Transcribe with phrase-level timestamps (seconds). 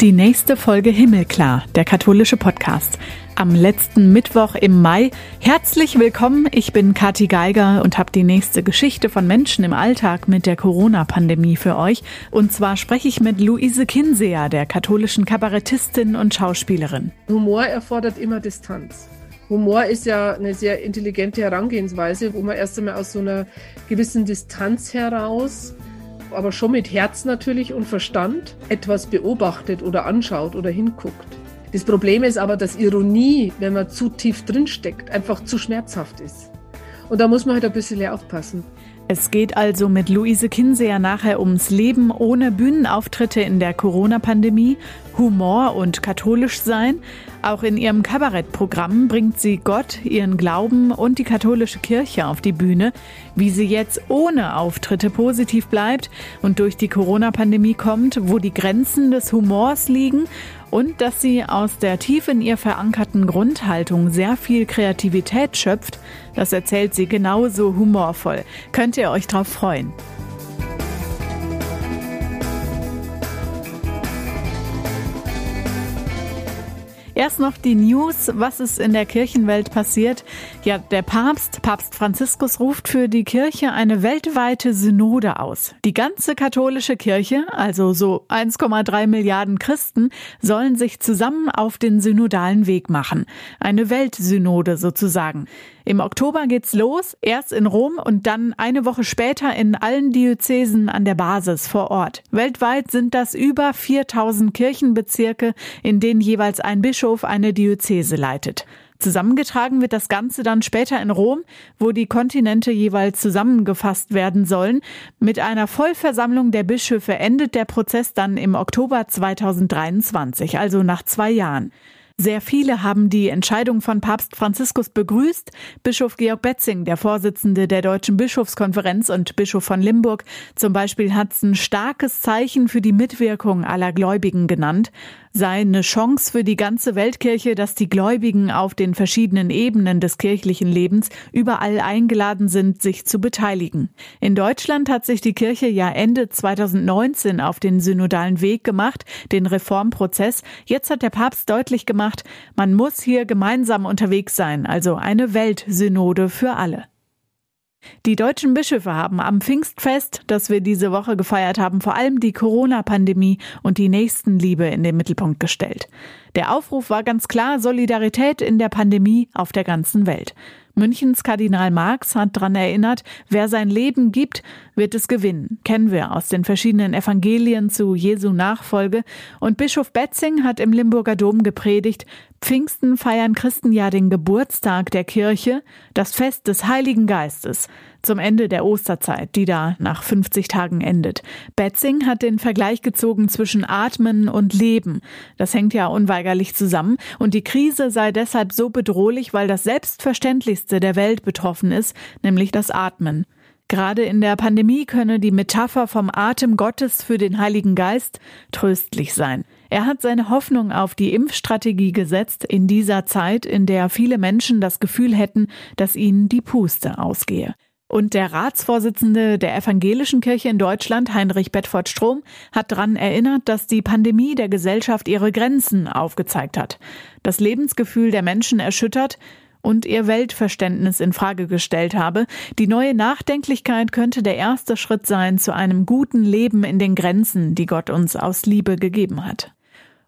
[0.00, 2.98] Die nächste Folge Himmelklar, der katholische Podcast.
[3.34, 5.10] Am letzten Mittwoch im Mai.
[5.40, 10.26] Herzlich willkommen, ich bin Kathi Geiger und habe die nächste Geschichte von Menschen im Alltag
[10.26, 12.02] mit der Corona-Pandemie für euch.
[12.30, 17.12] Und zwar spreche ich mit Luise Kinseer, der katholischen Kabarettistin und Schauspielerin.
[17.28, 19.06] Humor erfordert immer Distanz.
[19.50, 23.46] Humor ist ja eine sehr intelligente Herangehensweise, wo man erst einmal aus so einer
[23.90, 25.74] gewissen Distanz heraus
[26.32, 31.36] aber schon mit Herz natürlich und Verstand etwas beobachtet oder anschaut oder hinguckt.
[31.72, 36.50] Das Problem ist aber, dass Ironie, wenn man zu tief drinsteckt, einfach zu schmerzhaft ist.
[37.08, 38.64] Und da muss man halt ein bisschen aufpassen.
[39.12, 44.76] Es geht also mit Luise Kinseer nachher ums Leben ohne Bühnenauftritte in der Corona-Pandemie,
[45.18, 47.00] Humor und katholisch sein.
[47.42, 52.52] Auch in ihrem Kabarettprogramm bringt sie Gott, ihren Glauben und die katholische Kirche auf die
[52.52, 52.92] Bühne.
[53.34, 56.08] Wie sie jetzt ohne Auftritte positiv bleibt
[56.40, 60.26] und durch die Corona-Pandemie kommt, wo die Grenzen des Humors liegen
[60.70, 65.98] und dass sie aus der tief in ihr verankerten Grundhaltung sehr viel Kreativität schöpft,
[66.34, 68.44] das erzählt sie genauso humorvoll.
[68.72, 69.92] Könnt ihr euch drauf freuen.
[77.20, 80.24] Erst noch die News, was ist in der Kirchenwelt passiert.
[80.64, 85.74] Ja, der Papst, Papst Franziskus, ruft für die Kirche eine weltweite Synode aus.
[85.84, 90.08] Die ganze katholische Kirche, also so 1,3 Milliarden Christen,
[90.40, 93.26] sollen sich zusammen auf den synodalen Weg machen.
[93.58, 95.44] Eine Weltsynode sozusagen.
[95.90, 100.88] Im Oktober geht's los, erst in Rom und dann eine Woche später in allen Diözesen
[100.88, 102.22] an der Basis vor Ort.
[102.30, 108.66] Weltweit sind das über 4000 Kirchenbezirke, in denen jeweils ein Bischof eine Diözese leitet.
[109.00, 111.40] Zusammengetragen wird das Ganze dann später in Rom,
[111.80, 114.82] wo die Kontinente jeweils zusammengefasst werden sollen.
[115.18, 121.32] Mit einer Vollversammlung der Bischöfe endet der Prozess dann im Oktober 2023, also nach zwei
[121.32, 121.72] Jahren.
[122.20, 125.52] Sehr viele haben die Entscheidung von Papst Franziskus begrüßt.
[125.82, 131.32] Bischof Georg Betzing, der Vorsitzende der Deutschen Bischofskonferenz und Bischof von Limburg, zum Beispiel hat
[131.32, 134.92] es ein starkes Zeichen für die Mitwirkung aller Gläubigen genannt
[135.32, 140.18] sei eine Chance für die ganze Weltkirche, dass die Gläubigen auf den verschiedenen Ebenen des
[140.18, 143.90] kirchlichen Lebens überall eingeladen sind, sich zu beteiligen.
[144.20, 149.46] In Deutschland hat sich die Kirche ja Ende 2019 auf den synodalen Weg gemacht, den
[149.46, 150.42] Reformprozess.
[150.66, 152.24] Jetzt hat der Papst deutlich gemacht,
[152.56, 156.89] man muss hier gemeinsam unterwegs sein, also eine Weltsynode für alle.
[158.06, 162.32] Die deutschen Bischöfe haben am Pfingstfest, das wir diese Woche gefeiert haben, vor allem die
[162.32, 165.88] Corona-Pandemie und die Nächstenliebe in den Mittelpunkt gestellt.
[166.34, 170.34] Der Aufruf war ganz klar Solidarität in der Pandemie auf der ganzen Welt.
[170.74, 174.42] Münchens Kardinal Marx hat daran erinnert, wer sein Leben gibt,
[174.76, 175.58] wird es gewinnen.
[175.64, 179.02] Kennen wir aus den verschiedenen Evangelien zu Jesu Nachfolge.
[179.40, 182.06] Und Bischof Betzing hat im Limburger Dom gepredigt,
[182.40, 185.62] Pfingsten feiern Christen ja den Geburtstag der Kirche,
[185.92, 187.68] das Fest des Heiligen Geistes,
[188.02, 191.22] zum Ende der Osterzeit, die da nach 50 Tagen endet.
[191.54, 195.02] Betzing hat den Vergleich gezogen zwischen Atmen und Leben.
[195.36, 200.80] Das hängt ja unweigerlich zusammen und die Krise sei deshalb so bedrohlich, weil das Selbstverständlichste
[200.80, 203.26] der Welt betroffen ist, nämlich das Atmen.
[203.68, 208.18] Gerade in der Pandemie könne die Metapher vom Atem Gottes für den Heiligen Geist
[208.50, 209.44] tröstlich sein.
[209.70, 214.60] Er hat seine Hoffnung auf die Impfstrategie gesetzt in dieser Zeit, in der viele Menschen
[214.60, 217.54] das Gefühl hätten, dass ihnen die Puste ausgehe.
[217.86, 222.22] Und der Ratsvorsitzende der Evangelischen Kirche in Deutschland, Heinrich Bedford Strom,
[222.52, 226.78] hat daran erinnert, dass die Pandemie der Gesellschaft ihre Grenzen aufgezeigt hat,
[227.22, 229.18] das Lebensgefühl der Menschen erschüttert,
[229.62, 232.26] und ihr Weltverständnis in Frage gestellt habe.
[232.58, 237.54] Die neue Nachdenklichkeit könnte der erste Schritt sein zu einem guten Leben in den Grenzen,
[237.54, 239.52] die Gott uns aus Liebe gegeben hat.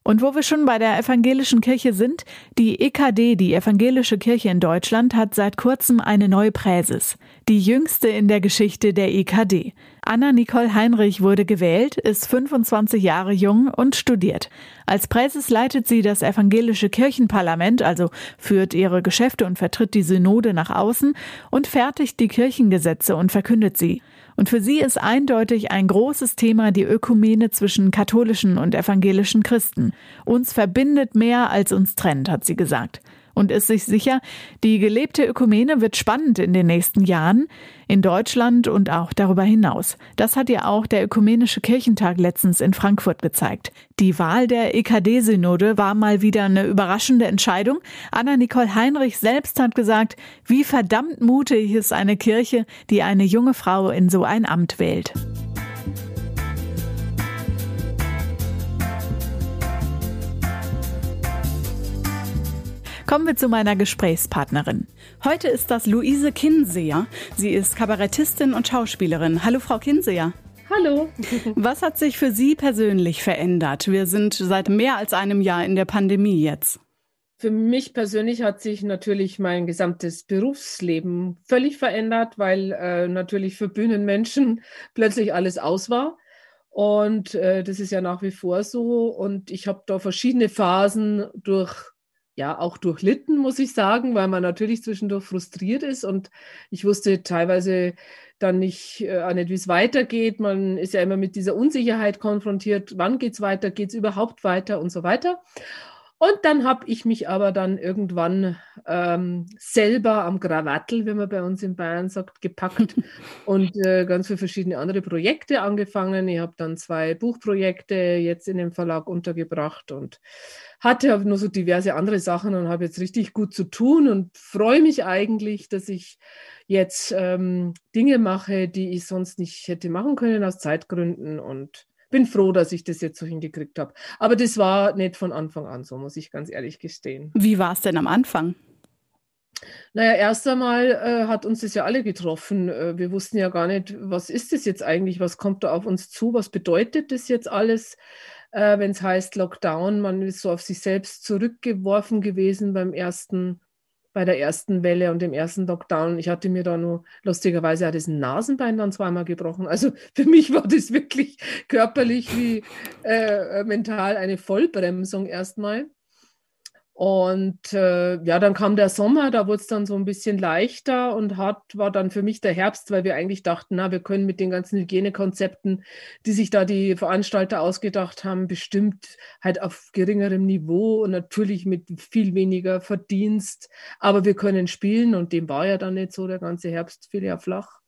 [0.04, 2.24] Und wo wir schon bei der evangelischen Kirche sind,
[2.58, 7.16] die EKD, die evangelische Kirche in Deutschland, hat seit kurzem eine neue Präses.
[7.48, 9.74] Die jüngste in der Geschichte der EKD.
[10.04, 14.50] Anna Nicole Heinrich wurde gewählt, ist 25 Jahre jung und studiert.
[14.86, 20.52] Als Präses leitet sie das evangelische Kirchenparlament, also führt ihre Geschäfte und vertritt die Synode
[20.54, 21.14] nach außen
[21.50, 24.02] und fertigt die Kirchengesetze und verkündet sie.
[24.36, 29.92] Und für sie ist eindeutig ein großes Thema die Ökumene zwischen katholischen und evangelischen Christen.
[30.24, 33.00] Uns verbindet mehr als uns trennt, hat sie gesagt
[33.34, 34.20] und ist sich sicher,
[34.64, 37.48] die gelebte Ökumene wird spannend in den nächsten Jahren
[37.88, 39.96] in Deutschland und auch darüber hinaus.
[40.16, 43.72] Das hat ja auch der Ökumenische Kirchentag letztens in Frankfurt gezeigt.
[44.00, 47.80] Die Wahl der EKD-Synode war mal wieder eine überraschende Entscheidung.
[48.10, 53.90] Anna-Nicole Heinrich selbst hat gesagt, wie verdammt mutig ist eine Kirche, die eine junge Frau
[53.90, 55.12] in so ein Amt wählt.
[63.06, 64.86] Kommen wir zu meiner Gesprächspartnerin.
[65.24, 67.06] Heute ist das Luise Kinseer.
[67.36, 69.44] Sie ist Kabarettistin und Schauspielerin.
[69.44, 70.32] Hallo, Frau Kinseer.
[70.70, 71.08] Hallo.
[71.54, 73.88] Was hat sich für Sie persönlich verändert?
[73.88, 76.80] Wir sind seit mehr als einem Jahr in der Pandemie jetzt.
[77.38, 83.68] Für mich persönlich hat sich natürlich mein gesamtes Berufsleben völlig verändert, weil äh, natürlich für
[83.68, 84.62] Bühnenmenschen
[84.94, 86.16] plötzlich alles aus war.
[86.70, 89.08] Und äh, das ist ja nach wie vor so.
[89.08, 91.91] Und ich habe da verschiedene Phasen durch,
[92.34, 96.04] ja, auch durchlitten, muss ich sagen, weil man natürlich zwischendurch frustriert ist.
[96.04, 96.30] Und
[96.70, 97.94] ich wusste teilweise
[98.38, 100.40] dann nicht, äh, nicht wie es weitergeht.
[100.40, 102.94] Man ist ja immer mit dieser Unsicherheit konfrontiert.
[102.96, 103.70] Wann geht es weiter?
[103.70, 105.42] Geht es überhaupt weiter und so weiter?
[106.22, 111.42] Und dann habe ich mich aber dann irgendwann ähm, selber am Krawattel, wie man bei
[111.42, 112.94] uns in Bayern sagt, gepackt
[113.44, 116.28] und äh, ganz viele verschiedene andere Projekte angefangen.
[116.28, 120.20] Ich habe dann zwei Buchprojekte jetzt in dem Verlag untergebracht und
[120.78, 124.30] hatte aber nur so diverse andere Sachen und habe jetzt richtig gut zu tun und
[124.38, 126.20] freue mich eigentlich, dass ich
[126.68, 132.26] jetzt ähm, Dinge mache, die ich sonst nicht hätte machen können aus Zeitgründen und bin
[132.26, 133.92] froh, dass ich das jetzt so hingekriegt habe.
[134.20, 137.32] Aber das war nicht von Anfang an so, muss ich ganz ehrlich gestehen.
[137.34, 138.54] Wie war es denn am Anfang?
[139.94, 142.68] Naja, erst einmal äh, hat uns das ja alle getroffen.
[142.68, 145.86] Äh, wir wussten ja gar nicht, was ist das jetzt eigentlich, was kommt da auf
[145.86, 147.96] uns zu, was bedeutet das jetzt alles,
[148.52, 150.00] äh, wenn es heißt Lockdown.
[150.00, 153.60] Man ist so auf sich selbst zurückgeworfen gewesen beim ersten
[154.12, 156.18] bei der ersten Welle und dem ersten Lockdown.
[156.18, 159.66] Ich hatte mir da nur lustigerweise auch das Nasenbein dann zweimal gebrochen.
[159.66, 161.38] Also für mich war das wirklich
[161.68, 162.62] körperlich wie
[163.02, 165.86] äh, mental eine Vollbremsung erstmal.
[167.04, 171.16] Und äh, ja, dann kam der Sommer, da wurde es dann so ein bisschen leichter
[171.16, 174.24] und hat, war dann für mich der Herbst, weil wir eigentlich dachten, na, wir können
[174.24, 175.82] mit den ganzen Hygienekonzepten,
[176.26, 181.88] die sich da die Veranstalter ausgedacht haben, bestimmt halt auf geringerem Niveau und natürlich mit
[182.00, 183.68] viel weniger Verdienst,
[183.98, 187.24] aber wir können spielen und dem war ja dann nicht so, der ganze Herbst fiel
[187.24, 187.80] ja flach.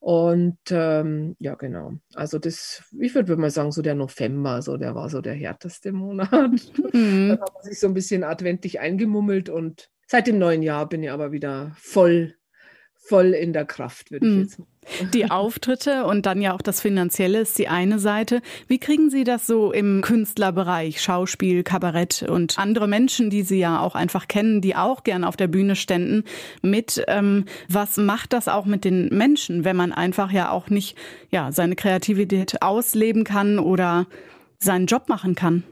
[0.00, 1.92] Und ähm, ja, genau.
[2.14, 5.92] Also das, ich würde mal sagen, so der November, so der war so der härteste
[5.92, 6.32] Monat.
[6.92, 7.28] Mhm.
[7.28, 11.02] Dann hat man sich so ein bisschen adventlich eingemummelt und seit dem neuen Jahr bin
[11.02, 12.34] ich aber wieder voll
[13.10, 14.42] voll in der Kraft, würde ich hm.
[14.42, 14.66] jetzt mal
[15.12, 18.40] die Auftritte und dann ja auch das Finanzielle ist die eine Seite.
[18.68, 23.80] Wie kriegen Sie das so im Künstlerbereich, Schauspiel, Kabarett und andere Menschen, die Sie ja
[23.80, 26.22] auch einfach kennen, die auch gern auf der Bühne ständen,
[26.62, 27.04] mit?
[27.08, 30.96] Ähm, was macht das auch mit den Menschen, wenn man einfach ja auch nicht
[31.30, 34.06] ja seine Kreativität ausleben kann oder
[34.60, 35.64] seinen Job machen kann?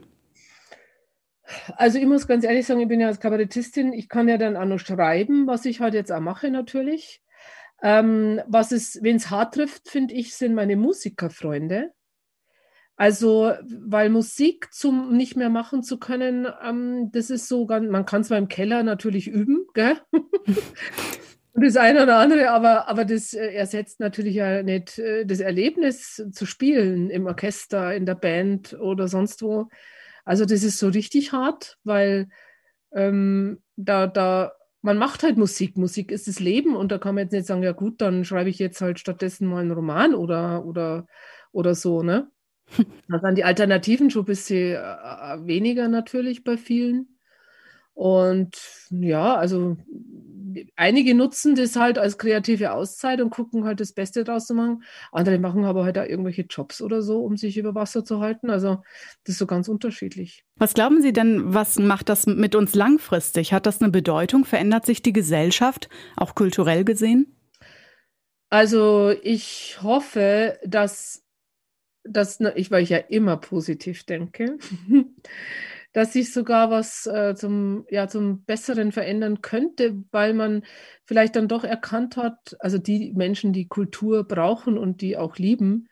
[1.77, 4.55] Also ich muss ganz ehrlich sagen, ich bin ja als Kabarettistin, ich kann ja dann
[4.55, 7.21] auch noch schreiben, was ich halt jetzt auch mache natürlich.
[7.81, 11.91] Ähm, was es, wenn es hart trifft, finde ich, sind meine Musikerfreunde.
[12.97, 18.05] Also, weil Musik zum nicht mehr machen zu können, ähm, das ist so ganz, man
[18.05, 19.97] kann zwar im Keller natürlich üben, gell?
[21.53, 25.39] Und das eine oder andere, aber, aber das äh, ersetzt natürlich ja nicht äh, das
[25.39, 29.69] Erlebnis zu spielen im Orchester, in der Band oder sonst wo.
[30.25, 32.29] Also das ist so richtig hart, weil
[32.91, 35.77] ähm, da, da, man macht halt Musik.
[35.77, 38.49] Musik ist das Leben und da kann man jetzt nicht sagen, ja gut, dann schreibe
[38.49, 41.05] ich jetzt halt stattdessen mal einen Roman oder, oder,
[41.51, 42.29] oder so, ne?
[43.09, 47.17] Da sind die Alternativen schon ein bisschen äh, äh, weniger natürlich bei vielen.
[47.93, 48.55] Und
[48.91, 49.75] ja, also
[50.75, 54.83] einige nutzen das halt als kreative Auszeit und gucken halt das Beste draus zu machen.
[55.11, 58.49] Andere machen aber halt auch irgendwelche Jobs oder so, um sich über Wasser zu halten.
[58.49, 58.83] Also
[59.23, 60.43] das ist so ganz unterschiedlich.
[60.55, 63.53] Was glauben Sie denn, was macht das mit uns langfristig?
[63.53, 64.45] Hat das eine Bedeutung?
[64.45, 67.35] Verändert sich die Gesellschaft, auch kulturell gesehen?
[68.49, 71.23] Also ich hoffe, dass,
[72.03, 74.57] dass ich, weil ich ja immer positiv denke,
[75.93, 80.63] dass sich sogar was äh, zum, ja, zum Besseren verändern könnte, weil man
[81.05, 85.87] vielleicht dann doch erkannt hat, also die Menschen, die Kultur brauchen und die auch lieben,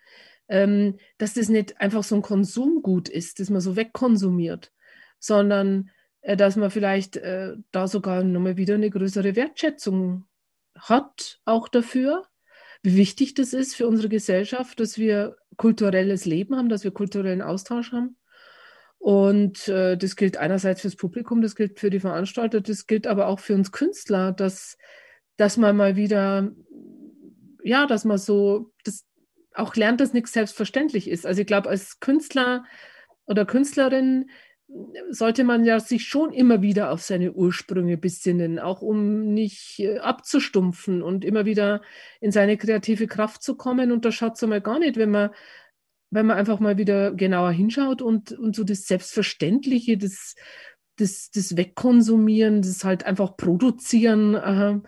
[0.49, 4.71] ähm, dass das nicht einfach so ein Konsumgut ist, das man so wegkonsumiert,
[5.19, 5.89] sondern
[6.21, 10.25] äh, dass man vielleicht äh, da sogar nochmal wieder eine größere Wertschätzung
[10.77, 12.23] hat, auch dafür,
[12.83, 17.41] wie wichtig das ist für unsere Gesellschaft, dass wir kulturelles Leben haben, dass wir kulturellen
[17.41, 18.15] Austausch haben
[18.99, 23.27] und äh, das gilt einerseits fürs Publikum, das gilt für die Veranstalter, das gilt aber
[23.27, 24.77] auch für uns Künstler, dass,
[25.37, 26.51] dass man mal wieder,
[27.63, 29.05] ja, dass man so das
[29.53, 31.25] auch lernt, dass nichts selbstverständlich ist.
[31.25, 32.63] Also ich glaube, als Künstler
[33.25, 34.29] oder Künstlerin
[35.09, 39.99] sollte man ja sich schon immer wieder auf seine Ursprünge besinnen, auch um nicht äh,
[39.99, 41.81] abzustumpfen und immer wieder
[42.19, 43.91] in seine kreative Kraft zu kommen.
[43.91, 45.29] Und da schaut es einmal gar nicht, wenn man
[46.09, 50.35] wenn man einfach mal wieder genauer hinschaut und, und so das Selbstverständliche, das,
[50.97, 54.79] das, das Wegkonsumieren, das halt einfach Produzieren äh,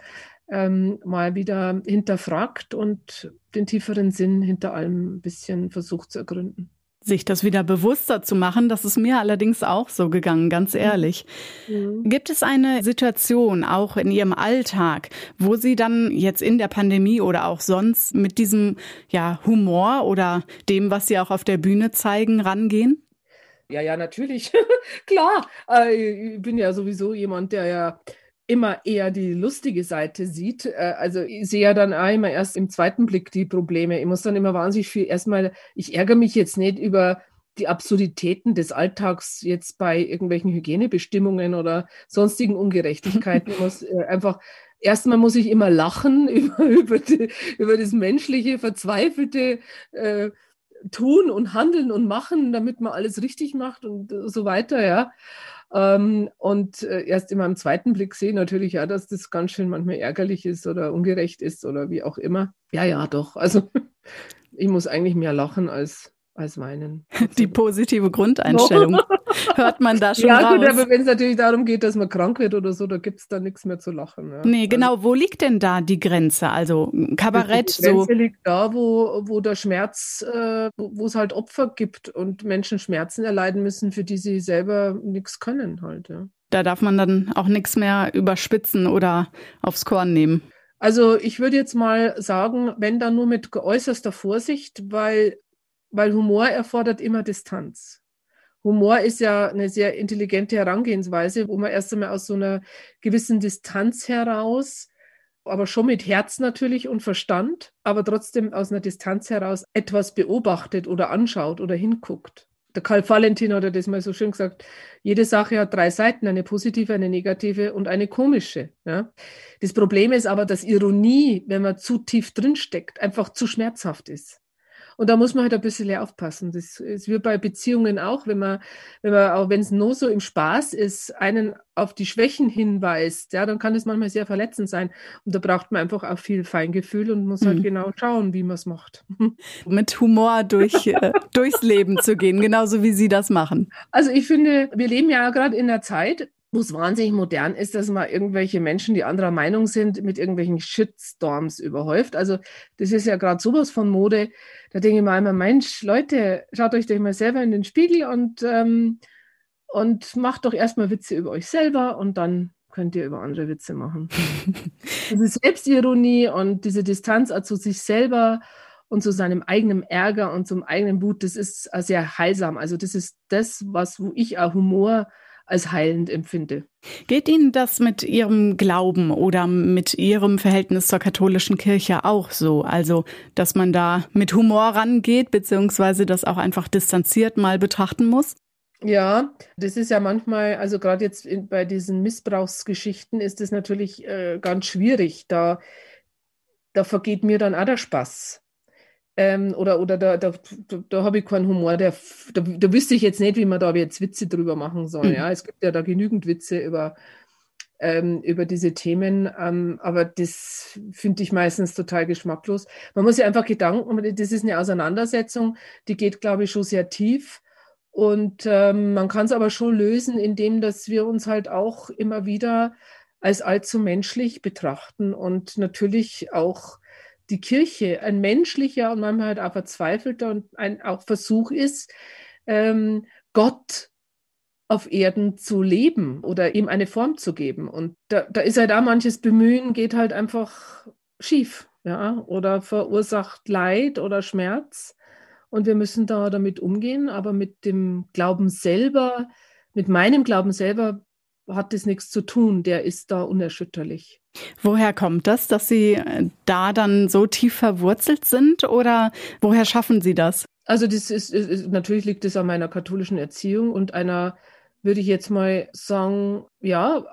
[0.51, 6.71] ähm, mal wieder hinterfragt und den tieferen Sinn hinter allem ein bisschen versucht zu ergründen
[7.01, 8.69] sich das wieder bewusster zu machen.
[8.69, 11.25] Das ist mir allerdings auch so gegangen, ganz ehrlich.
[11.67, 12.03] Mhm.
[12.03, 17.21] Gibt es eine Situation auch in Ihrem Alltag, wo Sie dann jetzt in der Pandemie
[17.21, 18.77] oder auch sonst mit diesem
[19.09, 23.03] ja, Humor oder dem, was Sie auch auf der Bühne zeigen, rangehen?
[23.69, 24.51] Ja, ja, natürlich.
[25.05, 25.47] Klar.
[25.69, 28.01] Äh, ich bin ja sowieso jemand, der ja
[28.49, 30.65] immer eher die lustige Seite sieht.
[30.65, 33.99] Äh, also ich sehe ja dann auch immer erst im zweiten Blick die Probleme.
[33.99, 37.21] Ich muss dann immer wahnsinnig viel erstmal, ich ärgere mich jetzt nicht über
[37.59, 43.53] die Absurditäten des Alltags jetzt bei irgendwelchen Hygienebestimmungen oder sonstigen Ungerechtigkeiten.
[43.53, 44.39] Ich muss äh, einfach,
[44.79, 47.29] erstmal muss ich immer lachen über, über, die,
[47.59, 49.59] über das menschliche, verzweifelte
[49.91, 50.31] äh,
[50.91, 55.11] Tun und Handeln und Machen, damit man alles richtig macht und so weiter, ja.
[55.73, 59.51] Ähm, und äh, erst in meinem zweiten Blick sehe ich natürlich ja, dass das ganz
[59.51, 62.53] schön manchmal ärgerlich ist oder ungerecht ist oder wie auch immer.
[62.71, 63.35] Ja, ja, doch.
[63.35, 63.71] Also
[64.51, 67.05] ich muss eigentlich mehr lachen als als weinen.
[67.37, 68.99] Die positive Grundeinstellung
[69.55, 70.43] hört man da schon ja, raus.
[70.51, 72.97] Ja, gut, aber wenn es natürlich darum geht, dass man krank wird oder so, da
[72.97, 74.31] gibt es da nichts mehr zu lachen.
[74.31, 74.41] Ja.
[74.45, 75.03] Nee, genau.
[75.03, 76.49] Wo liegt denn da die Grenze?
[76.49, 78.13] Also Kabarett die Grenze so.
[78.13, 83.23] liegt da, wo, wo der Schmerz, äh, wo es halt Opfer gibt und Menschen Schmerzen
[83.23, 86.09] erleiden müssen, für die sie selber nichts können halt.
[86.09, 86.27] Ja.
[86.49, 89.27] Da darf man dann auch nichts mehr überspitzen oder
[89.61, 90.41] aufs Korn nehmen.
[90.79, 95.37] Also ich würde jetzt mal sagen, wenn dann nur mit äußerster Vorsicht, weil
[95.91, 98.01] weil Humor erfordert immer Distanz.
[98.63, 102.61] Humor ist ja eine sehr intelligente Herangehensweise, wo man erst einmal aus so einer
[103.01, 104.89] gewissen Distanz heraus,
[105.45, 110.87] aber schon mit Herz natürlich und Verstand, aber trotzdem aus einer Distanz heraus etwas beobachtet
[110.87, 112.47] oder anschaut oder hinguckt.
[112.75, 114.63] Der Karl Valentin hat das mal so schön gesagt,
[115.01, 118.73] jede Sache hat drei Seiten, eine positive, eine negative und eine komische.
[118.85, 119.11] Ja.
[119.59, 124.41] Das Problem ist aber, dass Ironie, wenn man zu tief drinsteckt, einfach zu schmerzhaft ist.
[124.99, 126.51] Und da muss man halt ein bisschen aufpassen.
[126.51, 128.59] Das ist wie bei Beziehungen auch, wenn man,
[129.01, 133.31] wenn man, auch wenn es nur so im Spaß ist, einen auf die Schwächen hinweist,
[133.31, 134.89] ja, dann kann es manchmal sehr verletzend sein.
[135.23, 137.63] Und da braucht man einfach auch viel Feingefühl und muss halt mhm.
[137.63, 139.05] genau schauen, wie man es macht.
[139.65, 143.71] Mit Humor durch, äh, durchs Leben zu gehen, genauso wie Sie das machen.
[143.91, 147.75] Also ich finde, wir leben ja gerade in einer Zeit, wo es wahnsinnig modern ist,
[147.75, 152.15] dass man irgendwelche Menschen, die anderer Meinung sind, mit irgendwelchen Shitstorms überhäuft.
[152.15, 152.39] Also
[152.77, 154.29] das ist ja gerade sowas von Mode.
[154.71, 158.07] Da denke ich mir immer, Mensch, Leute, schaut euch doch mal selber in den Spiegel
[158.07, 158.99] und, ähm,
[159.67, 163.75] und macht doch erstmal Witze über euch selber und dann könnt ihr über andere Witze
[163.75, 164.09] machen.
[165.11, 168.39] diese Selbstironie und diese Distanz zu sich selber
[168.87, 172.57] und zu seinem eigenen Ärger und zum eigenen Wut, das ist sehr heilsam.
[172.57, 175.07] Also das ist das, was, wo ich auch Humor
[175.49, 176.63] als heilend empfinde.
[177.07, 182.61] Geht Ihnen das mit Ihrem Glauben oder mit Ihrem Verhältnis zur katholischen Kirche auch so?
[182.61, 183.03] Also,
[183.35, 188.35] dass man da mit Humor rangeht, beziehungsweise das auch einfach distanziert mal betrachten muss?
[188.81, 194.07] Ja, das ist ja manchmal, also gerade jetzt in, bei diesen Missbrauchsgeschichten ist es natürlich
[194.07, 195.25] äh, ganz schwierig.
[195.27, 195.59] Da,
[196.73, 198.41] da vergeht mir dann auch der Spaß.
[199.21, 200.31] Ähm, oder oder da, da,
[200.87, 201.75] da, habe ich keinen Humor.
[201.75, 201.93] Der,
[202.33, 205.07] da, da wüsste ich jetzt nicht, wie man da jetzt Witze drüber machen soll.
[205.07, 205.13] Mhm.
[205.13, 206.95] Ja, es gibt ja da genügend Witze über,
[207.79, 212.65] ähm, über diese Themen, ähm, aber das finde ich meistens total geschmacklos.
[212.95, 215.57] Man muss sich einfach Gedanken, das ist eine Auseinandersetzung,
[215.89, 217.41] die geht, glaube ich, schon sehr tief.
[217.91, 222.25] Und ähm, man kann es aber schon lösen, indem dass wir uns halt auch immer
[222.25, 222.73] wieder
[223.19, 226.78] als allzu menschlich betrachten und natürlich auch
[227.29, 231.93] die Kirche ein menschlicher und manchmal halt auch verzweifelter und ein auch Versuch ist,
[232.45, 233.89] ähm, Gott
[234.67, 237.67] auf Erden zu leben oder ihm eine Form zu geben.
[237.67, 240.87] Und da, da ist halt auch manches Bemühen, geht halt einfach
[241.19, 244.95] schief, ja, oder verursacht Leid oder Schmerz.
[245.49, 249.27] Und wir müssen da damit umgehen, aber mit dem Glauben selber,
[249.73, 251.01] mit meinem Glauben selber
[251.49, 254.21] hat das nichts zu tun, der ist da unerschütterlich.
[254.61, 260.01] Woher kommt das, dass Sie äh, da dann so tief verwurzelt sind oder woher schaffen
[260.01, 260.45] Sie das?
[260.65, 264.37] Also das ist, ist natürlich liegt es an meiner katholischen Erziehung und einer,
[264.83, 267.05] würde ich jetzt mal sagen, ja,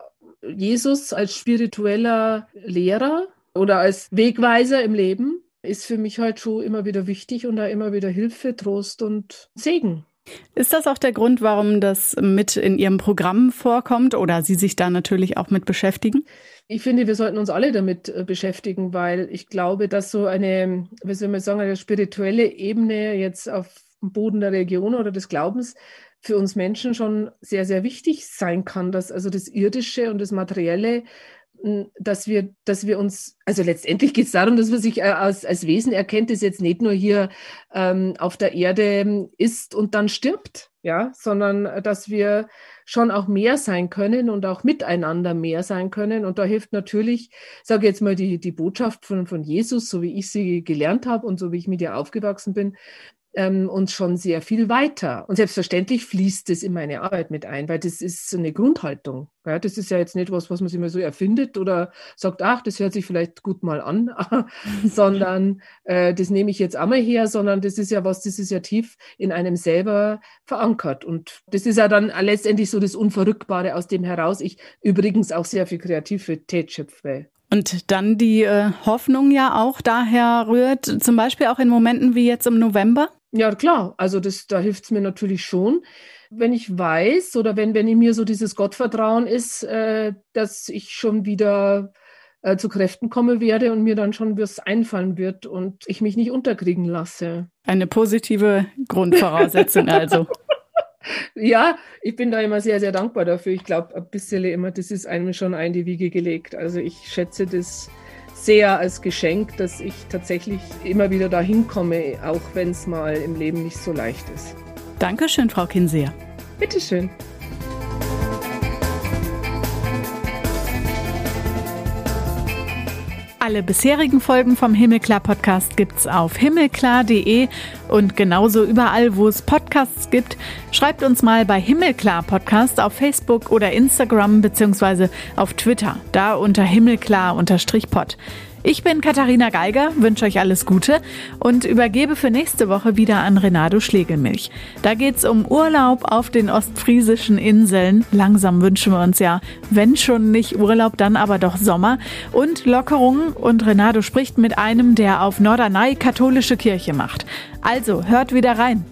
[0.42, 6.84] Jesus als spiritueller Lehrer oder als Wegweiser im Leben ist für mich halt schon immer
[6.84, 10.04] wieder wichtig und da immer wieder Hilfe, Trost und Segen.
[10.54, 14.76] Ist das auch der Grund, warum das mit in Ihrem Programm vorkommt oder Sie sich
[14.76, 16.24] da natürlich auch mit beschäftigen?
[16.68, 20.88] Ich finde, wir sollten uns alle damit äh, beschäftigen, weil ich glaube, dass so eine,
[21.04, 23.66] wie soll man sagen, eine spirituelle Ebene jetzt auf
[24.02, 25.74] dem Boden der Religion oder des Glaubens
[26.20, 30.32] für uns Menschen schon sehr, sehr wichtig sein kann, dass also das Irdische und das
[30.32, 31.04] Materielle
[31.98, 35.44] dass wir, dass wir uns, also letztendlich geht es darum, dass man sich äh, als,
[35.44, 37.28] als Wesen erkennt, das jetzt nicht nur hier
[37.72, 42.48] ähm, auf der Erde ähm, ist und dann stirbt, ja, sondern äh, dass wir
[42.84, 46.24] schon auch mehr sein können und auch miteinander mehr sein können.
[46.24, 47.30] Und da hilft natürlich,
[47.64, 51.26] sage jetzt mal, die, die Botschaft von, von Jesus, so wie ich sie gelernt habe
[51.26, 52.76] und so wie ich mit ihr aufgewachsen bin,
[53.36, 55.28] ähm, uns schon sehr viel weiter.
[55.28, 59.28] Und selbstverständlich fließt es in meine Arbeit mit ein, weil das ist eine Grundhaltung.
[59.44, 62.42] Ja, das ist ja jetzt nicht was, was man sich immer so erfindet oder sagt,
[62.42, 64.10] ach, das hört sich vielleicht gut mal an,
[64.84, 68.50] sondern äh, das nehme ich jetzt einmal her, sondern das ist ja was, das ist
[68.50, 71.04] ja tief in einem selber verankert.
[71.04, 74.40] Und das ist ja dann letztendlich so das Unverrückbare aus dem heraus.
[74.40, 77.26] Ich übrigens auch sehr viel Kreativität schöpfe.
[77.52, 82.26] Und dann die äh, Hoffnung ja auch daher rührt, zum Beispiel auch in Momenten wie
[82.26, 83.10] jetzt im November?
[83.36, 83.94] Ja, klar.
[83.98, 85.82] Also das, da hilft es mir natürlich schon,
[86.30, 90.90] wenn ich weiß oder wenn, wenn in mir so dieses Gottvertrauen ist, äh, dass ich
[90.90, 91.92] schon wieder
[92.42, 96.16] äh, zu Kräften komme werde und mir dann schon was einfallen wird und ich mich
[96.16, 97.48] nicht unterkriegen lasse.
[97.64, 100.26] Eine positive Grundvoraussetzung also.
[101.34, 103.52] ja, ich bin da immer sehr, sehr dankbar dafür.
[103.52, 106.54] Ich glaube, ein bisschen immer, das ist einem schon ein die Wiege gelegt.
[106.54, 107.90] Also ich schätze das
[108.36, 113.36] sehr als Geschenk, dass ich tatsächlich immer wieder dahin komme, auch wenn es mal im
[113.36, 114.54] Leben nicht so leicht ist.
[114.98, 116.12] Dankeschön, Frau Kinseer.
[116.58, 117.10] Bitteschön.
[123.46, 127.46] Alle bisherigen Folgen vom Himmelklar Podcast gibt's auf himmelklar.de
[127.86, 130.36] und genauso überall, wo es Podcasts gibt.
[130.72, 136.64] Schreibt uns mal bei Himmelklar Podcast auf Facebook oder Instagram beziehungsweise auf Twitter, da unter
[136.64, 138.16] himmelklar-pod.
[138.68, 141.00] Ich bin Katharina Geiger, wünsche euch alles Gute
[141.38, 144.50] und übergebe für nächste Woche wieder an Renato Schlegelmilch.
[144.82, 148.04] Da geht's um Urlaub auf den ostfriesischen Inseln.
[148.10, 152.00] Langsam wünschen wir uns ja, wenn schon nicht Urlaub, dann aber doch Sommer
[152.32, 153.34] und Lockerungen.
[153.34, 157.24] Und Renato spricht mit einem, der auf Norderney katholische Kirche macht.
[157.62, 158.84] Also hört wieder rein.